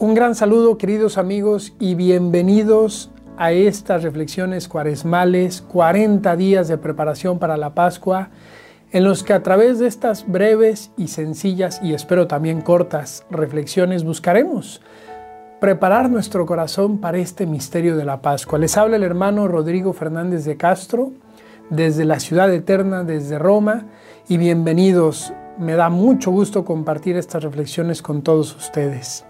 Un 0.00 0.14
gran 0.14 0.34
saludo 0.34 0.76
queridos 0.76 1.18
amigos 1.18 1.72
y 1.78 1.94
bienvenidos 1.94 3.12
a 3.36 3.52
estas 3.52 4.02
reflexiones 4.02 4.66
cuaresmales, 4.66 5.62
40 5.62 6.34
días 6.34 6.66
de 6.66 6.78
preparación 6.78 7.38
para 7.38 7.56
la 7.56 7.76
Pascua, 7.76 8.30
en 8.90 9.04
los 9.04 9.22
que 9.22 9.34
a 9.34 9.44
través 9.44 9.78
de 9.78 9.86
estas 9.86 10.26
breves 10.26 10.90
y 10.96 11.06
sencillas 11.08 11.80
y 11.80 11.94
espero 11.94 12.26
también 12.26 12.60
cortas 12.60 13.24
reflexiones 13.30 14.02
buscaremos 14.02 14.80
preparar 15.60 16.10
nuestro 16.10 16.44
corazón 16.44 16.98
para 16.98 17.18
este 17.18 17.46
misterio 17.46 17.96
de 17.96 18.04
la 18.04 18.20
Pascua. 18.20 18.58
Les 18.58 18.76
habla 18.76 18.96
el 18.96 19.04
hermano 19.04 19.46
Rodrigo 19.46 19.92
Fernández 19.92 20.44
de 20.44 20.56
Castro 20.56 21.12
desde 21.70 22.04
la 22.04 22.18
ciudad 22.18 22.52
eterna, 22.52 23.04
desde 23.04 23.38
Roma, 23.38 23.86
y 24.28 24.38
bienvenidos. 24.38 25.32
Me 25.56 25.74
da 25.74 25.88
mucho 25.88 26.32
gusto 26.32 26.64
compartir 26.64 27.16
estas 27.16 27.44
reflexiones 27.44 28.02
con 28.02 28.22
todos 28.22 28.56
ustedes. 28.56 29.24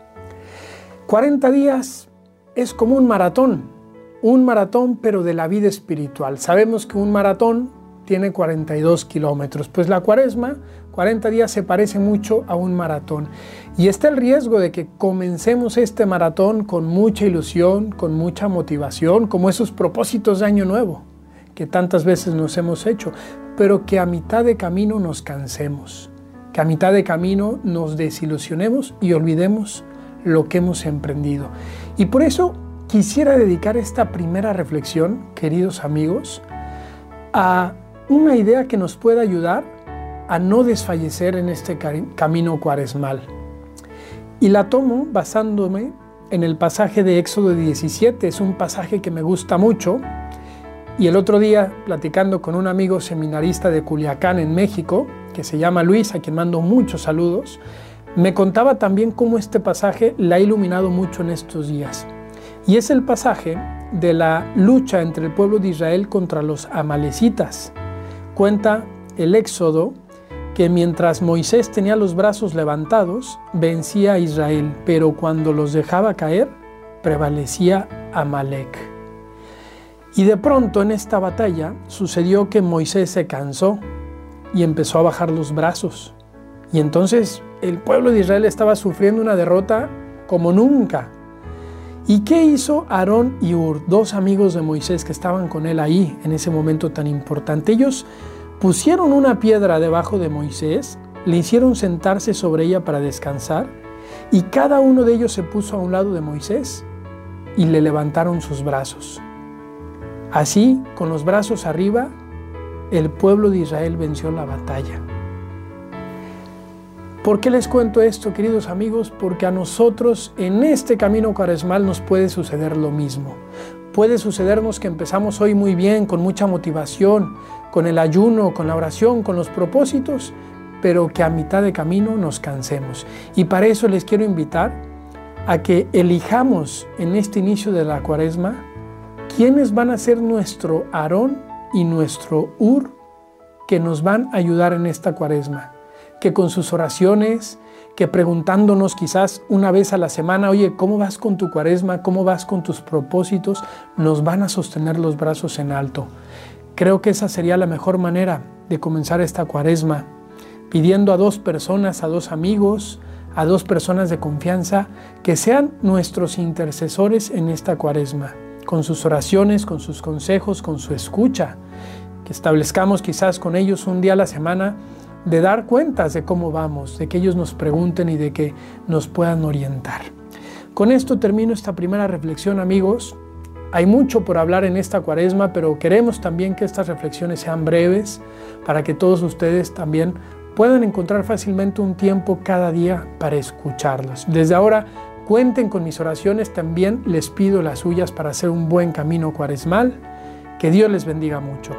40 1.07 1.51
días 1.51 2.09
es 2.55 2.73
como 2.73 2.97
un 2.97 3.07
maratón, 3.07 3.71
un 4.23 4.45
maratón 4.45 4.97
pero 4.97 5.23
de 5.23 5.35
la 5.35 5.49
vida 5.49 5.69
espiritual. 5.69 6.39
Sabemos 6.39 6.87
que 6.87 6.97
un 6.97 7.13
maratón 7.13 7.71
tiene 8.05 8.33
42 8.33 9.05
kilómetros, 9.05 9.69
pues 9.69 9.89
la 9.89 10.01
cuaresma, 10.01 10.57
40 10.93 11.31
días 11.31 11.51
se 11.51 11.63
parece 11.63 11.99
mucho 11.99 12.45
a 12.47 12.55
un 12.55 12.75
maratón. 12.75 13.29
Y 13.77 13.89
está 13.89 14.09
el 14.09 14.17
riesgo 14.17 14.61
de 14.61 14.73
que 14.73 14.89
comencemos 14.99 15.77
este 15.77 16.07
maratón 16.07 16.65
con 16.65 16.87
mucha 16.87 17.27
ilusión, 17.27 17.91
con 17.93 18.15
mucha 18.15 18.49
motivación, 18.49 19.27
como 19.27 19.51
esos 19.51 19.73
propósitos 19.73 20.41
de 20.41 20.47
año 20.47 20.65
nuevo 20.65 21.03
que 21.55 21.67
tantas 21.67 22.05
veces 22.05 22.35
nos 22.35 22.57
hemos 22.59 22.87
hecho, 22.87 23.13
pero 23.57 23.87
que 23.87 23.99
a 23.99 24.07
mitad 24.07 24.45
de 24.45 24.57
camino 24.57 24.99
nos 24.99 25.23
cansemos, 25.23 26.11
que 26.53 26.61
a 26.61 26.65
mitad 26.65 26.93
de 26.93 27.05
camino 27.05 27.61
nos 27.63 27.97
desilusionemos 27.97 28.95
y 29.01 29.13
olvidemos 29.13 29.85
lo 30.25 30.49
que 30.49 30.59
hemos 30.59 30.87
emprendido. 30.87 31.49
Y 31.97 32.07
por 32.07 32.23
eso 32.23 32.55
quisiera 32.89 33.37
dedicar 33.37 33.77
esta 33.77 34.11
primera 34.11 34.53
reflexión, 34.53 35.27
queridos 35.35 35.85
amigos, 35.85 36.43
a 37.33 37.75
una 38.09 38.37
idea 38.37 38.67
que 38.67 38.77
nos 38.77 38.97
pueda 38.97 39.21
ayudar 39.21 39.65
a 40.29 40.39
no 40.39 40.65
desfallecer 40.65 41.37
en 41.37 41.49
este 41.49 41.79
camino 42.15 42.61
cuaresmal. 42.61 43.23
Y 44.41 44.49
la 44.49 44.69
tomo 44.69 45.07
basándome 45.11 45.93
en 46.31 46.43
el 46.43 46.57
pasaje 46.57 47.05
de 47.05 47.19
Éxodo 47.19 47.55
17, 47.55 48.27
es 48.27 48.41
un 48.41 48.55
pasaje 48.55 49.01
que 49.01 49.11
me 49.11 49.23
gusta 49.23 49.59
mucho, 49.59 50.01
y 50.99 51.09
el 51.09 51.17
otro 51.17 51.41
día, 51.41 51.73
platicando 51.87 52.41
con 52.41 52.55
un 52.55 52.69
amigo 52.69 53.01
seminarista 53.01 53.69
de 53.69 53.83
Culiacán, 53.83 54.39
en 54.39 54.55
México, 54.55 55.07
que 55.33 55.43
se 55.43 55.59
llama 55.59 55.83
Luis, 55.83 56.15
a 56.15 56.21
quien 56.21 56.37
mando 56.37 56.61
muchos 56.61 57.03
saludos, 57.03 57.59
me 58.17 58.33
contaba 58.33 58.79
también 58.79 59.11
cómo 59.11 59.39
este 59.39 59.59
pasaje 59.61 60.15
la 60.19 60.37
ha 60.37 60.41
iluminado 60.41 60.91
mucho 60.91 61.23
en 61.23 61.31
estos 61.31 61.69
días. 61.69 62.07
Y 62.67 62.77
es 62.77 62.91
el 62.91 63.03
pasaje 63.03 63.59
de 63.93 64.15
la 64.15 64.53
lucha 64.57 65.03
entre 65.03 65.27
el 65.27 65.35
pueblo 65.35 65.59
de 65.59 65.69
Israel 65.69 66.09
contra 66.09 66.43
los 66.43 66.67
amalecitas. 66.73 67.73
Cuenta 68.35 68.85
el 69.17 69.35
Éxodo 69.35 69.93
que 70.55 70.69
mientras 70.69 71.21
Moisés 71.21 71.71
tenía 71.71 71.97
los 71.97 72.15
brazos 72.15 72.55
levantados, 72.55 73.39
vencía 73.53 74.13
a 74.15 74.19
Israel, 74.19 74.73
pero 74.87 75.17
cuando 75.17 75.53
los 75.53 75.73
dejaba 75.73 76.15
caer, 76.15 76.49
prevalecía 77.03 77.89
Amalek. 78.13 78.79
Y 80.15 80.25
de 80.25 80.37
pronto 80.37 80.83
en 80.83 80.93
esta 80.93 81.19
batalla 81.19 81.75
sucedió 81.89 82.49
que 82.49 82.63
Moisés 82.63 83.11
se 83.11 83.27
cansó 83.27 83.81
y 84.55 84.63
empezó 84.63 85.01
a 85.01 85.03
bajar 85.03 85.33
los 85.33 85.53
brazos. 85.53 86.15
Y 86.73 86.79
entonces 86.79 87.43
el 87.65 87.79
pueblo 87.79 88.11
de 88.11 88.21
Israel 88.21 88.45
estaba 88.45 88.77
sufriendo 88.77 89.23
una 89.23 89.37
derrota 89.37 89.89
como 90.27 90.53
nunca. 90.53 91.09
¿Y 92.07 92.21
qué 92.21 92.45
hizo 92.45 92.85
Aarón 92.91 93.39
y 93.41 93.55
Ur, 93.55 93.81
dos 93.87 94.13
amigos 94.13 94.53
de 94.53 94.61
Moisés 94.61 95.03
que 95.03 95.13
estaban 95.13 95.49
con 95.49 95.65
él 95.65 95.81
ahí 95.81 96.15
en 96.25 96.33
ese 96.33 96.51
momento 96.51 96.93
tan 96.93 97.07
importante? 97.07 97.73
Ellos 97.73 98.05
pusieron 98.61 99.15
una 99.15 99.41
piedra 99.41 99.81
debajo 99.81 100.19
de 100.19 100.29
Moisés, 100.29 100.99
le 101.25 101.39
hicieron 101.39 101.75
sentarse 101.75 102.35
sobre 102.35 102.65
ella 102.65 102.85
para 102.85 103.01
descansar 103.01 103.67
y 104.31 104.43
cada 104.43 104.81
uno 104.81 105.05
de 105.05 105.15
ellos 105.15 105.33
se 105.33 105.43
puso 105.43 105.77
a 105.77 105.81
un 105.81 105.93
lado 105.93 106.13
de 106.13 106.21
Moisés 106.21 106.85
y 107.57 107.65
le 107.65 107.81
levantaron 107.81 108.43
sus 108.43 108.63
brazos. 108.63 109.23
Así, 110.31 110.83
con 110.97 111.09
los 111.09 111.25
brazos 111.25 111.65
arriba, 111.65 112.11
el 112.91 113.09
pueblo 113.09 113.49
de 113.49 113.59
Israel 113.61 113.97
venció 113.97 114.31
la 114.31 114.45
batalla. 114.45 115.01
¿Por 117.25 117.41
qué 117.41 117.49
les 117.49 117.69
cuento 117.69 118.03
esto, 118.03 118.35
queridos 118.35 118.69
amigos? 118.69 119.11
Porque 119.11 119.47
a 119.47 119.51
nosotros 119.51 120.35
en 120.37 120.63
este 120.63 120.99
camino 120.99 121.33
cuaresmal 121.33 121.87
nos 121.87 122.03
puede 122.03 122.29
suceder 122.29 122.77
lo 122.77 122.91
mismo. 122.91 123.35
Puede 123.95 124.19
sucedernos 124.19 124.79
que 124.79 124.89
empezamos 124.89 125.41
hoy 125.41 125.55
muy 125.55 125.75
bien, 125.75 126.05
con 126.05 126.21
mucha 126.21 126.47
motivación, 126.47 127.35
con 127.73 127.87
el 127.87 127.99
ayuno, 127.99 128.53
con 128.53 128.67
la 128.67 128.77
oración, 128.77 129.23
con 129.23 129.37
los 129.37 129.49
propósitos, 129.49 130.35
pero 130.83 131.09
que 131.09 131.23
a 131.23 131.31
mitad 131.31 131.63
de 131.63 131.73
camino 131.73 132.15
nos 132.17 132.41
cansemos. 132.41 133.07
Y 133.35 133.45
para 133.45 133.69
eso 133.69 133.89
les 133.89 134.05
quiero 134.05 134.23
invitar 134.23 134.83
a 135.47 135.63
que 135.63 135.89
elijamos 135.95 136.87
en 136.99 137.17
este 137.17 137.39
inicio 137.39 137.73
de 137.73 137.87
la 137.87 138.03
cuaresma 138.03 138.55
¿Quiénes 139.35 139.75
van 139.75 139.91
a 139.91 139.99
ser 139.99 140.21
nuestro 140.21 140.85
Aarón 140.93 141.43
y 141.73 141.83
nuestro 141.83 142.55
Ur 142.59 142.91
que 143.67 143.81
nos 143.81 144.03
van 144.03 144.29
a 144.33 144.37
ayudar 144.37 144.75
en 144.75 144.87
esta 144.87 145.15
cuaresma? 145.15 145.73
Que 146.25 146.33
con 146.33 146.49
sus 146.49 146.73
oraciones, 146.73 147.59
que 147.97 148.09
preguntándonos 148.09 148.95
quizás 148.95 149.43
una 149.51 149.71
vez 149.71 149.93
a 149.93 149.99
la 149.99 150.09
semana, 150.09 150.49
oye, 150.49 150.75
¿cómo 150.75 150.97
vas 150.97 151.19
con 151.19 151.37
tu 151.37 151.51
cuaresma? 151.51 152.01
¿Cómo 152.01 152.25
vas 152.25 152.47
con 152.47 152.63
tus 152.63 152.81
propósitos? 152.81 153.63
Nos 153.99 154.25
van 154.25 154.43
a 154.43 154.49
sostener 154.49 154.99
los 154.99 155.19
brazos 155.19 155.59
en 155.59 155.71
alto. 155.71 156.07
Creo 156.77 157.03
que 157.03 157.11
esa 157.11 157.29
sería 157.29 157.59
la 157.59 157.67
mejor 157.67 157.99
manera 157.99 158.41
de 158.71 158.81
comenzar 158.81 159.21
esta 159.21 159.45
cuaresma, 159.45 160.07
pidiendo 160.71 161.13
a 161.13 161.19
dos 161.19 161.39
personas, 161.39 162.03
a 162.03 162.07
dos 162.07 162.33
amigos, 162.33 163.01
a 163.37 163.45
dos 163.45 163.63
personas 163.63 164.09
de 164.09 164.19
confianza, 164.19 164.87
que 165.23 165.37
sean 165.37 165.73
nuestros 165.83 166.39
intercesores 166.39 167.29
en 167.29 167.51
esta 167.51 167.77
cuaresma 167.77 168.33
con 168.65 168.83
sus 168.83 169.05
oraciones, 169.05 169.67
con 169.67 169.79
sus 169.79 170.01
consejos, 170.01 170.63
con 170.63 170.79
su 170.79 170.95
escucha, 170.95 171.59
que 172.25 172.33
establezcamos 172.33 173.03
quizás 173.03 173.39
con 173.39 173.57
ellos 173.57 173.87
un 173.87 174.01
día 174.01 174.15
a 174.15 174.17
la 174.17 174.27
semana 174.27 174.75
de 175.25 175.41
dar 175.41 175.67
cuentas 175.67 176.15
de 176.15 176.25
cómo 176.25 176.51
vamos, 176.51 176.99
de 176.99 177.09
que 177.09 177.19
ellos 177.19 177.37
nos 177.37 177.55
pregunten 177.55 178.09
y 178.09 178.17
de 178.17 178.33
que 178.33 178.55
nos 178.87 179.09
puedan 179.09 179.45
orientar. 179.45 180.03
Con 180.75 180.93
esto 180.93 181.19
termino 181.19 181.53
esta 181.53 181.75
primera 181.75 182.07
reflexión, 182.07 182.61
amigos. 182.61 183.17
Hay 183.73 183.87
mucho 183.87 184.25
por 184.25 184.39
hablar 184.39 184.65
en 184.65 184.77
esta 184.77 185.01
cuaresma, 185.01 185.53
pero 185.53 185.79
queremos 185.79 186.21
también 186.21 186.55
que 186.55 186.65
estas 186.65 186.89
reflexiones 186.89 187.41
sean 187.41 187.65
breves 187.65 188.21
para 188.65 188.85
que 188.85 188.95
todos 188.95 189.23
ustedes 189.23 189.75
también 189.75 190.15
puedan 190.55 190.85
encontrar 190.85 191.25
fácilmente 191.25 191.81
un 191.81 191.95
tiempo 191.95 192.39
cada 192.45 192.71
día 192.71 193.07
para 193.19 193.37
escucharlas. 193.37 194.27
Desde 194.31 194.55
ahora 194.55 194.87
Cuenten 195.25 195.71
con 195.71 195.85
mis 195.85 196.01
oraciones, 196.01 196.53
también 196.53 197.03
les 197.07 197.31
pido 197.31 197.63
las 197.63 197.79
suyas 197.79 198.13
para 198.13 198.31
hacer 198.31 198.51
un 198.51 198.69
buen 198.69 198.93
camino 198.93 199.33
cuaresmal. 199.33 199.95
Que 200.59 200.71
Dios 200.71 200.91
les 200.91 201.07
bendiga 201.07 201.41
mucho. 201.41 201.73